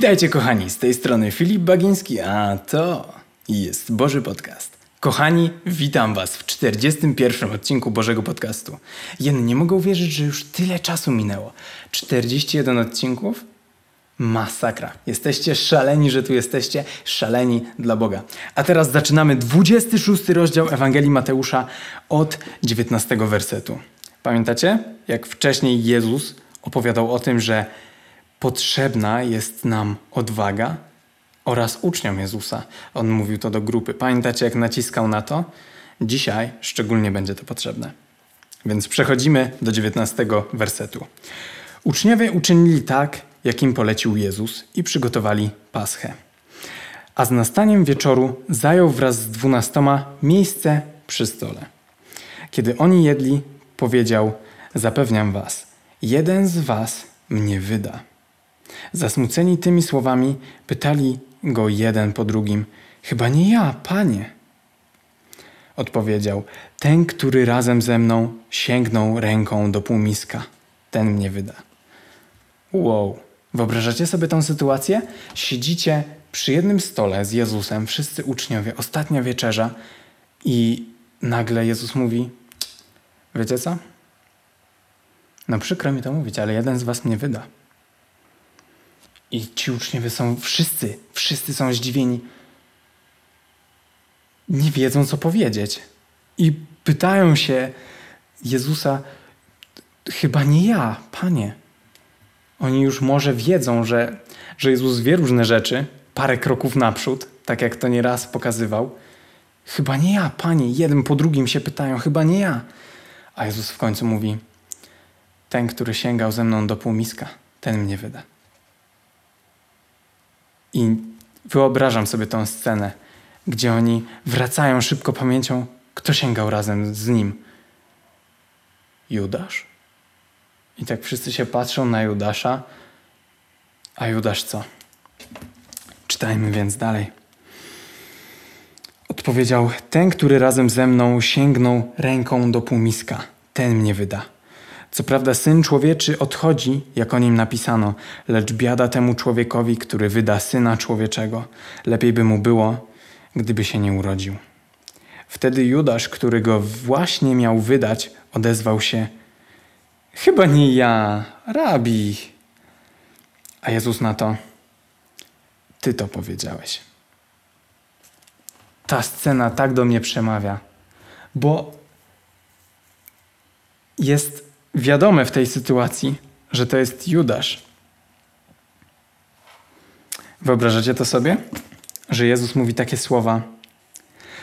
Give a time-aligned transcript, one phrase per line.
[0.00, 3.12] Witajcie kochani, z tej strony Filip Bagiński, a to
[3.48, 4.76] jest Boży Podcast.
[5.00, 8.78] Kochani, witam Was w 41 odcinku Bożego Podcastu.
[9.20, 11.52] Jen, nie mogę uwierzyć, że już tyle czasu minęło.
[11.90, 13.44] 41 odcinków?
[14.18, 14.92] Masakra.
[15.06, 18.22] Jesteście szaleni, że tu jesteście, szaleni dla Boga.
[18.54, 21.66] A teraz zaczynamy 26 rozdział Ewangelii Mateusza
[22.08, 23.78] od 19 wersetu.
[24.22, 24.78] Pamiętacie,
[25.08, 27.66] jak wcześniej Jezus opowiadał o tym, że
[28.40, 30.76] potrzebna jest nam odwaga
[31.44, 32.62] oraz uczniom Jezusa.
[32.94, 33.94] On mówił to do grupy.
[33.94, 35.44] Pamiętacie, jak naciskał na to?
[36.00, 37.92] Dzisiaj szczególnie będzie to potrzebne.
[38.66, 41.06] Więc przechodzimy do 19 wersetu.
[41.84, 46.14] Uczniowie uczynili tak, jak im polecił Jezus i przygotowali paschę.
[47.14, 51.66] A z nastaniem wieczoru zajął wraz z dwunastoma miejsce przy stole.
[52.50, 53.40] Kiedy oni jedli,
[53.76, 54.32] powiedział:
[54.74, 55.66] Zapewniam was,
[56.02, 58.09] jeden z was mnie wyda.
[58.92, 60.36] Zasmuceni tymi słowami,
[60.66, 62.64] pytali go jeden po drugim:
[63.02, 64.30] Chyba nie ja, panie.
[65.76, 66.42] Odpowiedział:
[66.78, 70.42] Ten, który razem ze mną sięgnął ręką do półmiska,
[70.90, 71.54] ten mnie wyda.
[72.72, 73.18] Wow,
[73.54, 75.02] wyobrażacie sobie tę sytuację?
[75.34, 79.70] Siedzicie przy jednym stole z Jezusem, wszyscy uczniowie, ostatnia wieczerza,
[80.44, 80.88] i
[81.22, 82.30] nagle Jezus mówi:
[83.34, 83.76] Wiecie co?
[85.48, 87.46] No przykro mi to mówić, ale jeden z was mnie wyda.
[89.30, 92.20] I ci uczniowie są wszyscy, wszyscy są zdziwieni.
[94.48, 95.80] Nie wiedzą, co powiedzieć.
[96.38, 96.52] I
[96.84, 97.72] pytają się
[98.44, 99.02] Jezusa,
[100.10, 101.54] chyba nie ja, Panie.
[102.60, 104.16] Oni już może wiedzą, że,
[104.58, 108.90] że Jezus wie różne rzeczy, parę kroków naprzód, tak jak to nieraz pokazywał.
[109.66, 110.70] Chyba nie ja, Panie.
[110.70, 112.60] Jeden po drugim się pytają, chyba nie ja.
[113.34, 114.38] A Jezus w końcu mówi,
[115.48, 117.28] ten, który sięgał ze mną do półmiska,
[117.60, 118.22] ten mnie wyda.
[120.72, 120.96] I
[121.44, 122.92] wyobrażam sobie tą scenę,
[123.46, 127.42] gdzie oni wracają szybko pamięcią, kto sięgał razem z nim.
[129.10, 129.66] Judasz?
[130.78, 132.62] I tak wszyscy się patrzą na Judasza,
[133.96, 134.64] a Judasz co?
[136.06, 137.10] Czytajmy więc dalej.
[139.08, 143.22] Odpowiedział: Ten, który razem ze mną sięgnął ręką do półmiska,
[143.54, 144.22] ten mnie wyda.
[144.90, 147.94] Co prawda syn człowieczy odchodzi, jak o nim napisano,
[148.28, 151.44] lecz biada temu człowiekowi, który wyda syna człowieczego.
[151.86, 152.86] Lepiej by mu było,
[153.36, 154.36] gdyby się nie urodził.
[155.28, 159.08] Wtedy Judasz, który go właśnie miał wydać, odezwał się:
[160.12, 162.16] Chyba nie ja, rabi.
[163.62, 164.36] A Jezus na to:
[165.80, 166.80] Ty to powiedziałeś.
[168.86, 170.60] Ta scena tak do mnie przemawia,
[171.34, 171.72] bo
[173.98, 176.14] jest wiadome w tej sytuacji,
[176.52, 177.62] że to jest Judasz.
[180.40, 181.36] Wyobrażacie to sobie?
[182.08, 183.42] Że Jezus mówi takie słowa.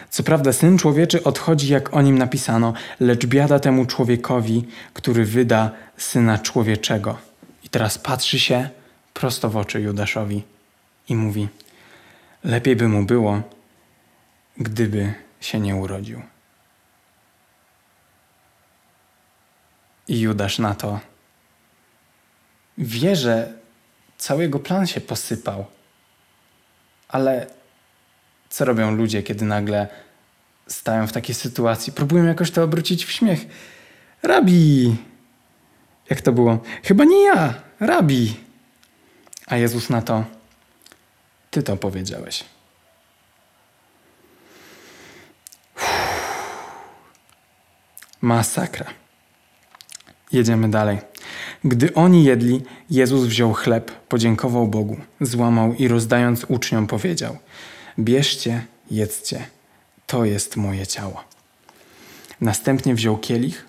[0.09, 5.71] Co prawda, syn człowieczy odchodzi, jak o nim napisano, lecz biada temu człowiekowi, który wyda
[5.97, 7.17] syna człowieczego.
[7.63, 8.69] I teraz patrzy się
[9.13, 10.43] prosto w oczy Judaszowi
[11.09, 11.47] i mówi:
[12.43, 13.41] Lepiej by mu było,
[14.57, 16.21] gdyby się nie urodził.
[20.07, 20.99] I Judasz na to
[22.77, 23.53] wie, że
[24.17, 25.65] cały jego plan się posypał.
[27.07, 27.47] Ale
[28.49, 29.87] co robią ludzie, kiedy nagle
[30.67, 31.93] stają w takiej sytuacji?
[31.93, 33.39] Próbują jakoś to obrócić w śmiech.
[34.23, 34.95] Rabi!
[36.09, 36.59] Jak to było?
[36.83, 38.39] Chyba nie ja, rabi!
[39.47, 40.23] A Jezus na to,
[41.51, 42.43] ty to powiedziałeś.
[45.75, 45.85] Uff.
[48.21, 49.06] Masakra.
[50.31, 50.97] Jedziemy dalej.
[51.63, 57.37] Gdy oni jedli, Jezus wziął chleb, podziękował Bogu, złamał i rozdając uczniom powiedział:
[57.99, 59.45] Bierzcie, jedzcie,
[60.07, 61.23] to jest moje ciało.
[62.41, 63.65] Następnie wziął kielich,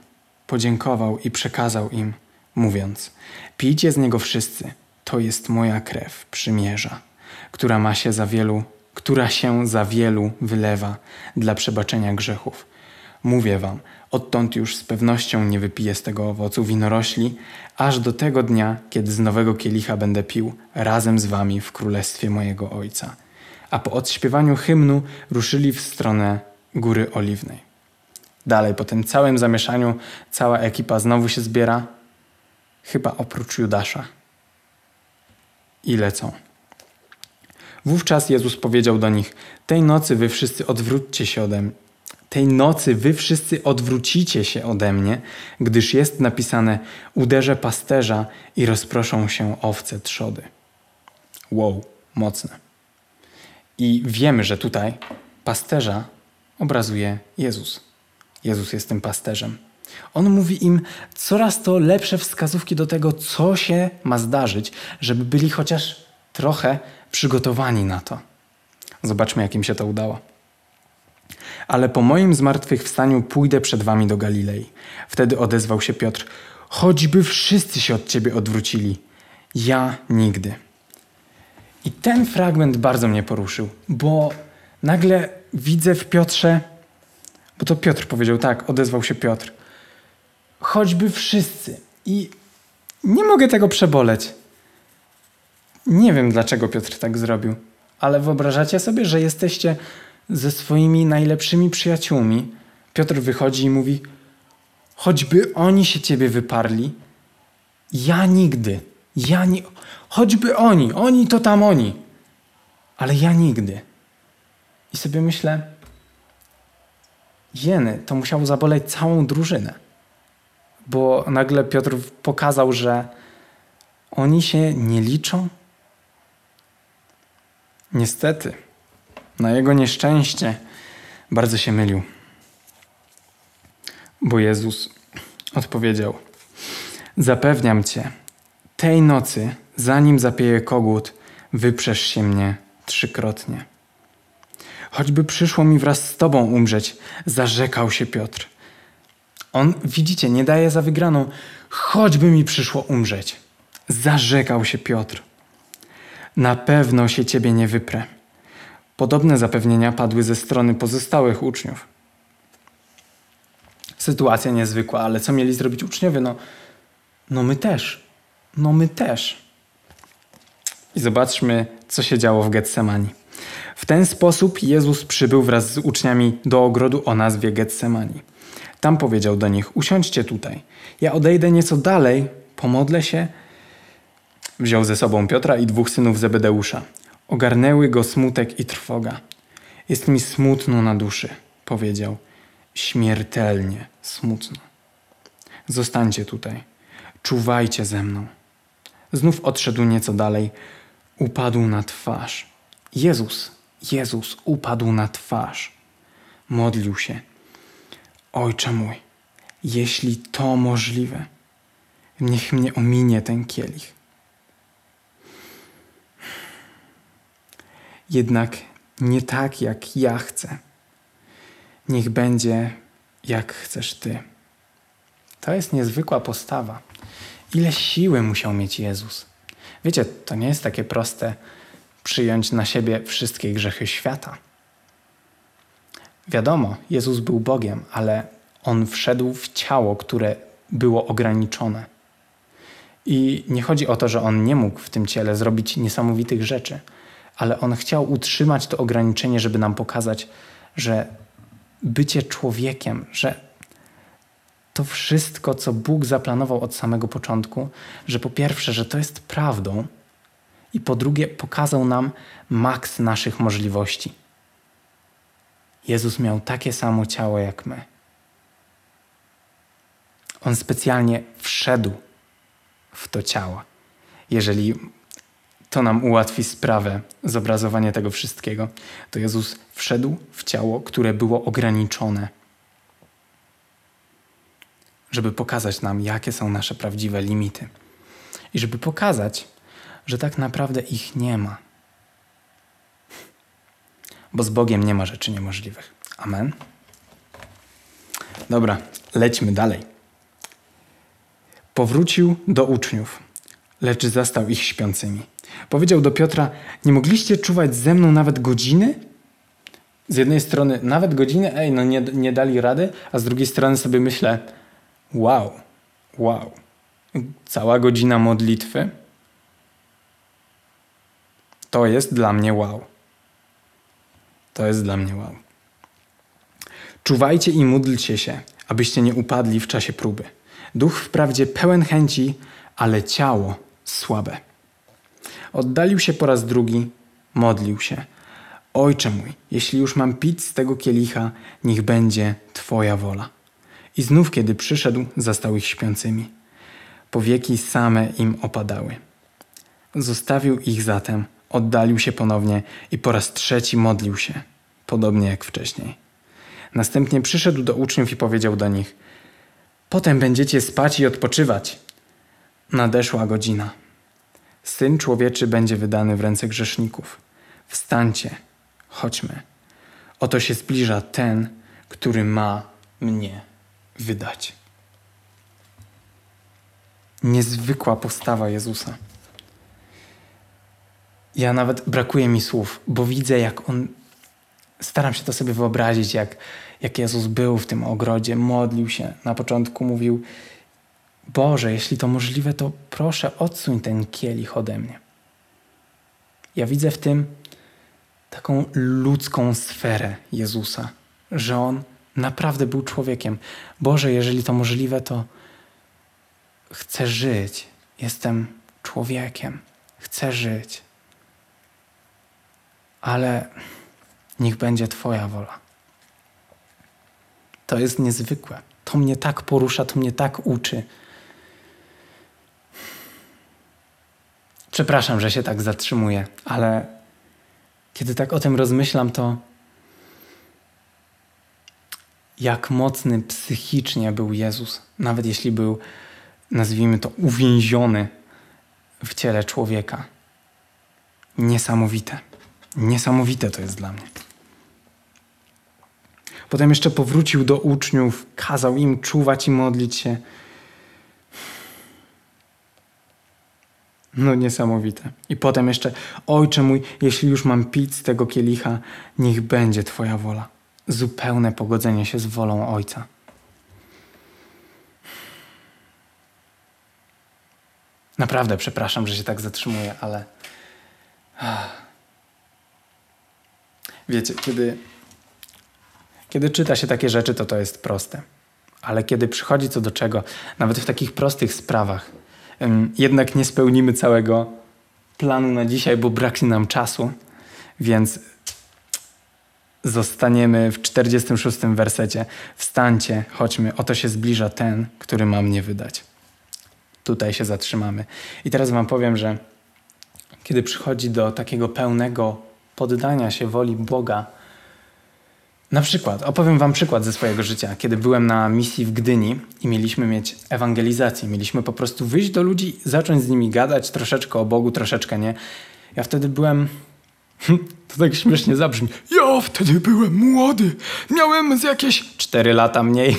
[0.46, 2.12] podziękował i przekazał im,
[2.54, 3.10] mówiąc:
[3.56, 4.72] Pijcie z niego wszyscy,
[5.04, 7.00] to jest moja krew przymierza,
[7.52, 8.62] która ma się za wielu,
[8.94, 10.96] która się za wielu wylewa
[11.36, 12.66] dla przebaczenia grzechów.
[13.28, 13.78] Mówię wam,
[14.10, 17.36] Odtąd już z pewnością nie wypiję z tego owocu winorośli,
[17.76, 22.30] aż do tego dnia, kiedy z nowego kielicha będę pił razem z wami w królestwie
[22.30, 23.16] mojego Ojca.
[23.70, 26.40] A po odśpiewaniu hymnu ruszyli w stronę
[26.74, 27.58] Góry Oliwnej.
[28.46, 29.94] Dalej, po tym całym zamieszaniu,
[30.30, 31.86] cała ekipa znowu się zbiera,
[32.82, 34.04] chyba oprócz Judasza.
[35.84, 36.32] I lecą.
[37.84, 39.34] Wówczas Jezus powiedział do nich:
[39.66, 41.87] Tej nocy wy wszyscy odwróćcie się ode mnie
[42.28, 45.20] tej nocy wy wszyscy odwrócicie się ode mnie,
[45.60, 46.78] gdyż jest napisane:
[47.14, 48.26] Uderzę pasterza
[48.56, 50.42] i rozproszą się owce trzody.
[51.50, 51.84] Wow,
[52.14, 52.58] mocne.
[53.78, 54.94] I wiemy, że tutaj
[55.44, 56.04] pasterza
[56.58, 57.80] obrazuje Jezus.
[58.44, 59.58] Jezus jest tym pasterzem.
[60.14, 60.80] On mówi im
[61.14, 65.96] coraz to lepsze wskazówki do tego, co się ma zdarzyć, żeby byli chociaż
[66.32, 66.78] trochę
[67.10, 68.18] przygotowani na to.
[69.02, 70.20] Zobaczmy, jak im się to udało.
[71.68, 74.70] Ale po moim zmartwychwstaniu pójdę przed wami do Galilei.
[75.08, 76.26] Wtedy odezwał się Piotr:
[76.68, 78.98] Choćby wszyscy się od ciebie odwrócili,
[79.54, 80.54] ja nigdy.
[81.84, 84.30] I ten fragment bardzo mnie poruszył, bo
[84.82, 86.60] nagle widzę w Piotrze,
[87.58, 89.52] bo to Piotr powiedział, tak, odezwał się Piotr.
[90.60, 91.80] Choćby wszyscy.
[92.06, 92.30] I
[93.04, 94.34] nie mogę tego przeboleć.
[95.86, 97.54] Nie wiem, dlaczego Piotr tak zrobił,
[98.00, 99.76] ale wyobrażacie sobie, że jesteście
[100.30, 102.52] ze swoimi najlepszymi przyjaciółmi.
[102.94, 104.02] Piotr wychodzi i mówi:
[104.96, 106.94] Choćby oni się ciebie wyparli,
[107.92, 108.80] ja nigdy.
[109.16, 109.62] Ja nie.
[110.08, 112.02] Choćby oni, oni to tam oni.
[112.96, 113.80] Ale ja nigdy.
[114.92, 115.62] I sobie myślę,
[117.54, 119.74] jeny, to musiało zaboleć całą drużynę.
[120.86, 123.08] Bo nagle Piotr pokazał, że
[124.10, 125.48] oni się nie liczą.
[127.92, 128.52] Niestety,
[129.38, 130.54] na jego nieszczęście
[131.30, 132.02] bardzo się mylił.
[134.22, 134.90] Bo Jezus
[135.54, 136.14] odpowiedział:
[137.16, 138.10] Zapewniam cię,
[138.76, 141.14] tej nocy, zanim zapieje kogut,
[141.52, 142.56] wyprzesz się mnie
[142.86, 143.64] trzykrotnie.
[144.90, 146.96] Choćby przyszło mi wraz z Tobą umrzeć,
[147.26, 148.48] zarzekał się Piotr.
[149.52, 151.30] On, widzicie, nie daje za wygraną,
[151.68, 153.36] choćby mi przyszło umrzeć.
[153.88, 155.22] Zarzekał się Piotr.
[156.36, 158.17] Na pewno się Ciebie nie wyprę.
[158.98, 161.86] Podobne zapewnienia padły ze strony pozostałych uczniów.
[163.98, 166.20] Sytuacja niezwykła, ale co mieli zrobić uczniowie?
[166.20, 166.34] No,
[167.30, 168.02] no my też.
[168.56, 169.42] No my też.
[170.96, 173.08] I zobaczmy, co się działo w Getsemani.
[173.76, 178.20] W ten sposób Jezus przybył wraz z uczniami do ogrodu o nazwie Getsemani.
[178.80, 180.62] Tam powiedział do nich: Usiądźcie tutaj.
[181.00, 183.28] Ja odejdę nieco dalej, pomodlę się.
[184.60, 186.82] Wziął ze sobą Piotra i dwóch synów Zebedeusza.
[187.28, 189.20] Ogarnęły go smutek i trwoga.
[189.88, 191.28] Jest mi smutno na duszy,
[191.64, 192.16] powiedział.
[192.74, 194.56] Śmiertelnie smutno.
[195.66, 196.64] Zostańcie tutaj.
[197.22, 198.26] Czuwajcie ze mną.
[199.12, 200.50] Znów odszedł nieco dalej.
[201.18, 202.46] Upadł na twarz.
[202.94, 203.50] Jezus,
[203.92, 205.72] Jezus upadł na twarz.
[206.48, 207.20] Modlił się.
[208.32, 208.94] Ojcze mój,
[209.64, 211.26] jeśli to możliwe,
[212.20, 213.97] niech mnie ominie ten kielich.
[218.10, 218.56] Jednak
[219.00, 220.58] nie tak, jak ja chcę.
[221.88, 222.70] Niech będzie,
[223.24, 224.18] jak chcesz Ty.
[225.40, 226.82] To jest niezwykła postawa.
[227.54, 229.26] Ile siły musiał mieć Jezus.
[229.84, 231.34] Wiecie, to nie jest takie proste
[232.04, 234.38] przyjąć na siebie wszystkie grzechy świata.
[236.28, 238.26] Wiadomo, Jezus był Bogiem, ale
[238.62, 240.36] on wszedł w ciało, które
[240.70, 241.84] było ograniczone.
[243.06, 246.80] I nie chodzi o to, że on nie mógł w tym ciele zrobić niesamowitych rzeczy,
[247.38, 250.28] ale on chciał utrzymać to ograniczenie, żeby nam pokazać,
[250.76, 251.06] że
[251.82, 253.40] bycie człowiekiem, że
[254.74, 257.68] to wszystko, co Bóg zaplanował od samego początku,
[258.06, 259.86] że po pierwsze, że to jest prawdą,
[260.74, 262.10] i po drugie, pokazał nam
[262.50, 264.12] maks naszych możliwości.
[265.88, 267.84] Jezus miał takie samo ciało jak my.
[270.40, 271.92] On specjalnie wszedł
[272.92, 273.62] w to ciało.
[274.30, 274.74] Jeżeli
[275.70, 278.68] to nam ułatwi sprawę, zobrazowanie tego wszystkiego,
[279.10, 282.28] to Jezus wszedł w ciało, które było ograniczone
[285.10, 287.68] żeby pokazać nam, jakie są nasze prawdziwe limity.
[288.54, 289.48] I żeby pokazać,
[290.06, 291.56] że tak naprawdę ich nie ma.
[294.32, 295.94] Bo z Bogiem nie ma rzeczy niemożliwych.
[296.16, 296.52] Amen.
[298.50, 298.78] Dobra,
[299.14, 299.80] lećmy dalej.
[301.74, 303.18] Powrócił do uczniów,
[303.80, 305.26] lecz zastał ich śpiącymi.
[305.68, 306.50] Powiedział do Piotra:
[306.84, 308.94] Nie mogliście czuwać ze mną nawet godziny?
[310.08, 313.76] Z jednej strony, nawet godziny, ej, no nie, nie dali rady, a z drugiej strony
[313.76, 314.38] sobie myślę,
[315.14, 315.52] Wow,
[316.18, 316.50] wow.
[317.44, 318.90] Cała godzina modlitwy
[321.70, 322.84] to jest dla mnie wow.
[324.54, 325.34] To jest dla mnie wow.
[327.04, 330.24] Czuwajcie i módlcie się, abyście nie upadli w czasie próby.
[330.74, 332.34] Duch wprawdzie pełen chęci,
[332.76, 334.40] ale ciało słabe.
[335.52, 336.90] Oddalił się po raz drugi,
[337.34, 338.04] modlił się.
[338.74, 341.30] Ojcze mój, jeśli już mam pić z tego kielicha,
[341.64, 343.28] niech będzie Twoja wola.
[343.96, 346.28] I znów, kiedy przyszedł, zastał ich śpiącymi.
[347.10, 348.96] Powieki same im opadały.
[349.94, 354.34] Zostawił ich zatem, oddalił się ponownie i po raz trzeci modlił się,
[354.86, 355.94] podobnie jak wcześniej.
[356.74, 358.96] Następnie przyszedł do uczniów i powiedział do nich:
[359.88, 361.78] Potem będziecie spać i odpoczywać.
[362.72, 363.70] Nadeszła godzina.
[364.68, 367.20] Syn człowieczy będzie wydany w ręce grzeszników.
[367.68, 368.36] Wstańcie,
[368.88, 369.42] chodźmy.
[370.20, 371.48] Oto się zbliża ten,
[371.88, 372.62] który ma
[373.00, 373.40] mnie
[373.98, 374.52] wydać.
[377.22, 378.96] Niezwykła postawa Jezusa.
[381.36, 383.88] Ja nawet brakuje mi słów, bo widzę, jak on.
[384.80, 386.36] Staram się to sobie wyobrazić, jak,
[386.80, 389.14] jak Jezus był w tym ogrodzie, modlił się.
[389.24, 390.22] Na początku mówił:
[391.28, 395.00] Boże, jeśli to możliwe, to proszę, odsuń ten kielich ode mnie.
[396.56, 397.26] Ja widzę w tym
[398.30, 400.88] taką ludzką sferę Jezusa,
[401.32, 401.82] że on
[402.16, 403.38] naprawdę był człowiekiem.
[403.80, 405.24] Boże, jeżeli to możliwe, to
[406.72, 407.66] chcę żyć.
[408.00, 408.46] Jestem
[408.82, 409.58] człowiekiem.
[409.98, 410.82] Chcę żyć.
[413.00, 413.48] Ale
[414.40, 415.58] niech będzie Twoja wola.
[417.66, 418.62] To jest niezwykłe.
[418.84, 420.82] To mnie tak porusza, to mnie tak uczy.
[424.78, 426.86] Przepraszam, że się tak zatrzymuję, ale
[427.94, 429.36] kiedy tak o tym rozmyślam, to
[432.40, 435.78] jak mocny psychicznie był Jezus, nawet jeśli był,
[436.50, 438.08] nazwijmy to, uwięziony
[439.04, 440.04] w ciele człowieka.
[441.38, 442.18] Niesamowite.
[442.76, 444.08] Niesamowite to jest dla mnie.
[446.48, 450.16] Potem jeszcze powrócił do uczniów, kazał im czuwać i modlić się.
[454.16, 455.10] No niesamowite.
[455.28, 455.92] I potem jeszcze,
[456.26, 458.78] Ojcze mój, jeśli już mam pić z tego kielicha,
[459.18, 460.48] niech będzie Twoja wola.
[460.88, 463.06] Zupełne pogodzenie się z wolą Ojca.
[468.18, 470.24] Naprawdę przepraszam, że się tak zatrzymuję, ale.
[474.08, 474.76] Wiecie, kiedy,
[476.30, 478.22] kiedy czyta się takie rzeczy, to to jest proste.
[478.82, 480.24] Ale kiedy przychodzi co do czego,
[480.58, 482.10] nawet w takich prostych sprawach,
[482.98, 484.46] jednak nie spełnimy całego
[485.18, 487.12] planu na dzisiaj, bo braknie nam czasu,
[487.80, 488.18] więc
[489.84, 492.24] zostaniemy w 46 wersecie.
[492.56, 496.04] Wstańcie, chodźmy, oto się zbliża ten, który ma mnie wydać.
[497.04, 498.04] Tutaj się zatrzymamy.
[498.44, 499.38] I teraz Wam powiem, że
[500.44, 502.42] kiedy przychodzi do takiego pełnego
[502.76, 504.26] poddania się woli Boga,
[505.72, 507.76] na przykład, opowiem Wam przykład ze swojego życia.
[507.76, 512.42] Kiedy byłem na misji w Gdyni i mieliśmy mieć ewangelizację, mieliśmy po prostu wyjść do
[512.42, 515.34] ludzi, zacząć z nimi gadać troszeczkę o Bogu, troszeczkę nie.
[515.96, 516.68] Ja wtedy byłem.
[517.88, 518.88] To tak śmiesznie zabrzmi.
[519.10, 520.76] Ja wtedy byłem młody.
[521.10, 523.16] Miałem z jakieś 4 lata mniej.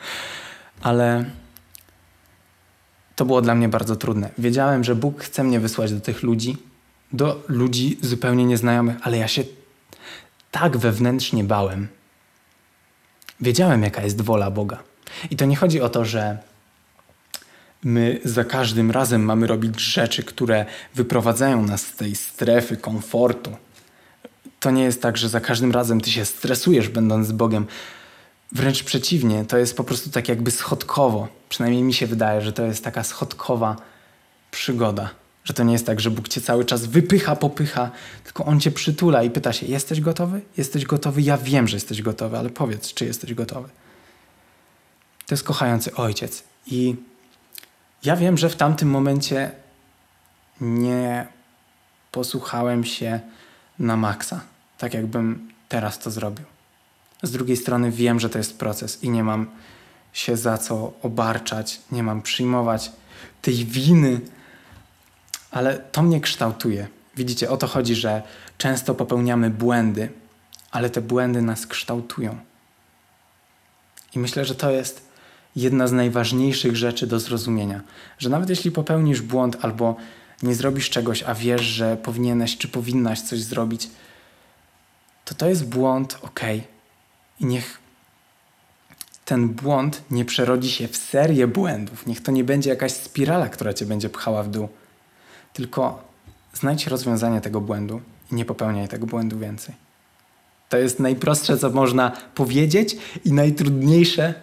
[0.82, 1.24] Ale
[3.16, 4.30] to było dla mnie bardzo trudne.
[4.38, 6.56] Wiedziałem, że Bóg chce mnie wysłać do tych ludzi,
[7.12, 9.44] do ludzi zupełnie nieznajomych, ale ja się
[10.52, 11.88] tak wewnętrznie bałem.
[13.40, 14.82] Wiedziałem, jaka jest wola Boga.
[15.30, 16.38] I to nie chodzi o to, że
[17.84, 23.56] my za każdym razem mamy robić rzeczy, które wyprowadzają nas z tej strefy komfortu.
[24.60, 27.66] To nie jest tak, że za każdym razem ty się stresujesz, będąc z Bogiem.
[28.52, 31.28] Wręcz przeciwnie, to jest po prostu tak jakby schodkowo.
[31.48, 33.76] Przynajmniej mi się wydaje, że to jest taka schodkowa
[34.50, 35.10] przygoda.
[35.44, 37.90] Że to nie jest tak, że Bóg cię cały czas wypycha, popycha,
[38.24, 40.40] tylko On cię przytula i pyta się: Jesteś gotowy?
[40.56, 41.22] Jesteś gotowy?
[41.22, 43.68] Ja wiem, że jesteś gotowy, ale powiedz, czy jesteś gotowy.
[45.26, 46.44] To jest kochający ojciec.
[46.66, 46.96] I
[48.04, 49.50] ja wiem, że w tamtym momencie
[50.60, 51.26] nie
[52.12, 53.20] posłuchałem się
[53.78, 54.40] na maksa,
[54.78, 56.44] tak jakbym teraz to zrobił.
[57.22, 59.46] Z drugiej strony wiem, że to jest proces i nie mam
[60.12, 62.92] się za co obarczać, nie mam przyjmować
[63.42, 64.20] tej winy,
[65.52, 66.86] ale to mnie kształtuje.
[67.16, 68.22] Widzicie, o to chodzi, że
[68.58, 70.08] często popełniamy błędy,
[70.70, 72.38] ale te błędy nas kształtują.
[74.14, 75.08] I myślę, że to jest
[75.56, 77.80] jedna z najważniejszych rzeczy do zrozumienia,
[78.18, 79.96] że nawet jeśli popełnisz błąd albo
[80.42, 83.90] nie zrobisz czegoś, a wiesz, że powinieneś czy powinnaś coś zrobić,
[85.24, 86.40] to to jest błąd, ok.
[87.40, 87.78] I niech
[89.24, 92.06] ten błąd nie przerodzi się w serię błędów.
[92.06, 94.68] Niech to nie będzie jakaś spirala, która cię będzie pchała w dół.
[95.52, 96.02] Tylko
[96.54, 98.00] znajdź rozwiązanie tego błędu
[98.32, 99.74] i nie popełniaj tego błędu więcej.
[100.68, 104.34] To jest najprostsze, co można powiedzieć i najtrudniejsze,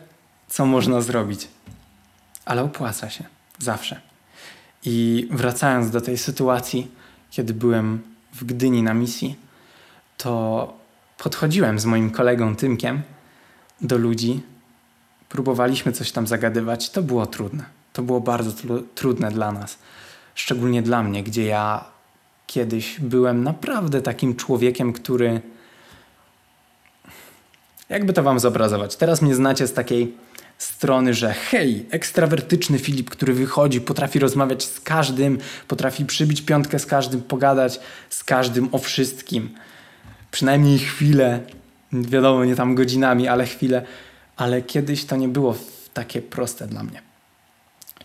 [0.47, 1.47] co można zrobić.
[2.45, 3.23] Ale opłaca się.
[3.59, 4.01] Zawsze.
[4.85, 6.91] I wracając do tej sytuacji,
[7.31, 8.01] kiedy byłem
[8.33, 9.35] w Gdyni na misji,
[10.17, 10.73] to
[11.17, 13.01] podchodziłem z moim kolegą Tymkiem
[13.81, 14.41] do ludzi,
[15.29, 16.89] próbowaliśmy coś tam zagadywać.
[16.89, 17.65] To było trudne.
[17.93, 18.51] To było bardzo
[18.95, 19.77] trudne dla nas
[20.39, 21.85] szczególnie dla mnie, gdzie ja
[22.47, 25.41] kiedyś byłem naprawdę takim człowiekiem, który.
[27.89, 28.95] Jakby to wam zobrazować?
[28.95, 30.13] Teraz mnie znacie z takiej
[30.57, 36.85] strony, że hej, ekstrawertyczny Filip, który wychodzi, potrafi rozmawiać z każdym, potrafi przybić piątkę z
[36.85, 37.79] każdym, pogadać
[38.09, 39.49] z każdym o wszystkim.
[40.31, 41.39] Przynajmniej chwilę,
[41.93, 43.85] wiadomo, nie tam godzinami, ale chwilę.
[44.37, 45.55] Ale kiedyś to nie było
[45.93, 47.08] takie proste dla mnie.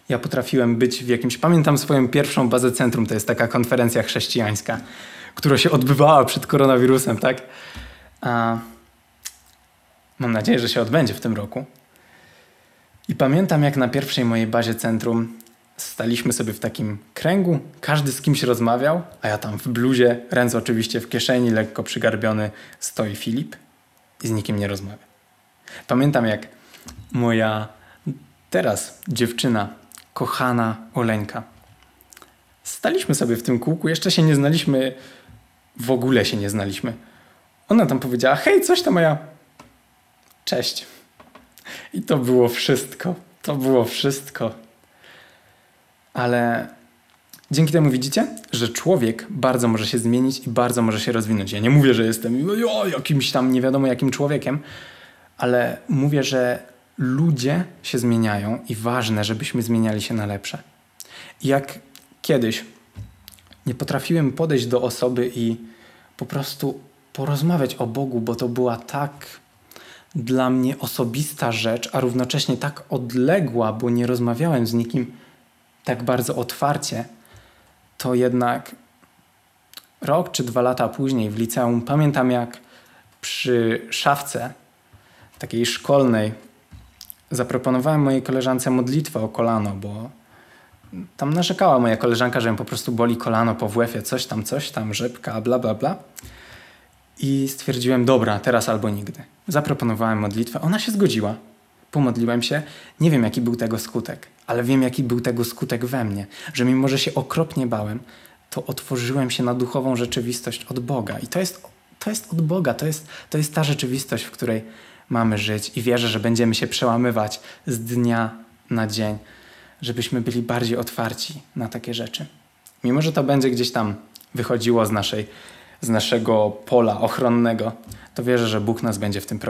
[0.08, 1.38] Ja potrafiłem być w jakimś.
[1.38, 4.80] Pamiętam swoją pierwszą bazę centrum, to jest taka konferencja chrześcijańska,
[5.34, 7.42] która się odbywała przed koronawirusem, tak?
[8.20, 8.58] A
[10.18, 11.64] mam nadzieję, że się odbędzie w tym roku.
[13.08, 15.38] I pamiętam, jak na pierwszej mojej bazie centrum
[15.76, 20.58] staliśmy sobie w takim kręgu, każdy z kimś rozmawiał, a ja tam w bluzie, ręce
[20.58, 23.56] oczywiście w kieszeni, lekko przygarbiony, stoi Filip
[24.22, 25.04] i z nikim nie rozmawia.
[25.86, 26.46] Pamiętam, jak
[27.12, 27.68] moja
[28.50, 29.68] teraz dziewczyna,
[30.14, 31.42] kochana Oleńka,
[32.62, 34.94] staliśmy sobie w tym kółku, jeszcze się nie znaliśmy,
[35.76, 36.92] w ogóle się nie znaliśmy.
[37.68, 39.18] Ona tam powiedziała, hej, coś tam, moja.
[40.44, 40.86] Cześć.
[41.92, 43.14] I to było wszystko.
[43.42, 44.54] To było wszystko.
[46.14, 46.68] Ale
[47.50, 51.52] dzięki temu widzicie, że człowiek bardzo może się zmienić i bardzo może się rozwinąć.
[51.52, 54.58] Ja nie mówię, że jestem jo, jakimś tam nie wiadomo jakim człowiekiem,
[55.38, 60.62] ale mówię, że ludzie się zmieniają i ważne, żebyśmy zmieniali się na lepsze.
[61.42, 61.78] Jak
[62.22, 62.64] kiedyś
[63.66, 65.56] nie potrafiłem podejść do osoby i
[66.16, 66.80] po prostu
[67.12, 69.26] porozmawiać o Bogu, bo to była tak
[70.14, 75.12] dla mnie osobista rzecz, a równocześnie tak odległa, bo nie rozmawiałem z nikim
[75.84, 77.04] tak bardzo otwarcie,
[77.98, 78.76] to jednak
[80.00, 82.60] rok czy dwa lata później w liceum pamiętam jak
[83.20, 84.52] przy szafce
[85.38, 86.32] takiej szkolnej
[87.30, 90.10] zaproponowałem mojej koleżance modlitwę o kolano, bo
[91.16, 94.70] tam narzekała moja koleżanka, że ją po prostu boli kolano po WF-ie, coś tam, coś
[94.70, 95.96] tam, rzepka, bla, bla, bla.
[97.18, 99.22] I stwierdziłem, dobra, teraz albo nigdy.
[99.48, 101.34] Zaproponowałem modlitwę, ona się zgodziła.
[101.90, 102.62] Pomodliłem się,
[103.00, 106.64] nie wiem jaki był tego skutek, ale wiem jaki był tego skutek we mnie, że
[106.64, 108.00] mimo, że się okropnie bałem,
[108.50, 111.18] to otworzyłem się na duchową rzeczywistość od Boga.
[111.18, 111.66] I to jest,
[111.98, 114.62] to jest od Boga, to jest, to jest ta rzeczywistość, w której
[115.08, 118.30] mamy żyć i wierzę, że będziemy się przełamywać z dnia
[118.70, 119.18] na dzień,
[119.82, 122.26] żebyśmy byli bardziej otwarci na takie rzeczy.
[122.84, 123.94] Mimo, że to będzie gdzieś tam
[124.34, 125.26] wychodziło z, naszej,
[125.80, 127.72] z naszego pola ochronnego,
[128.14, 129.40] to wierzę, że Bóg nas będzie w tym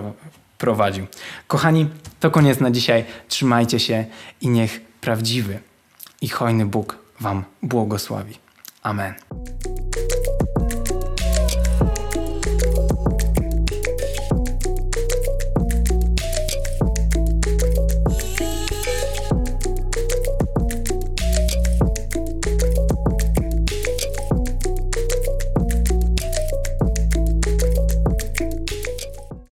[0.58, 1.06] prowadził.
[1.46, 1.88] Kochani,
[2.20, 3.04] to koniec na dzisiaj.
[3.28, 4.04] Trzymajcie się
[4.40, 5.58] i niech prawdziwy
[6.20, 8.38] i hojny Bóg Wam błogosławi.
[8.82, 9.14] Amen.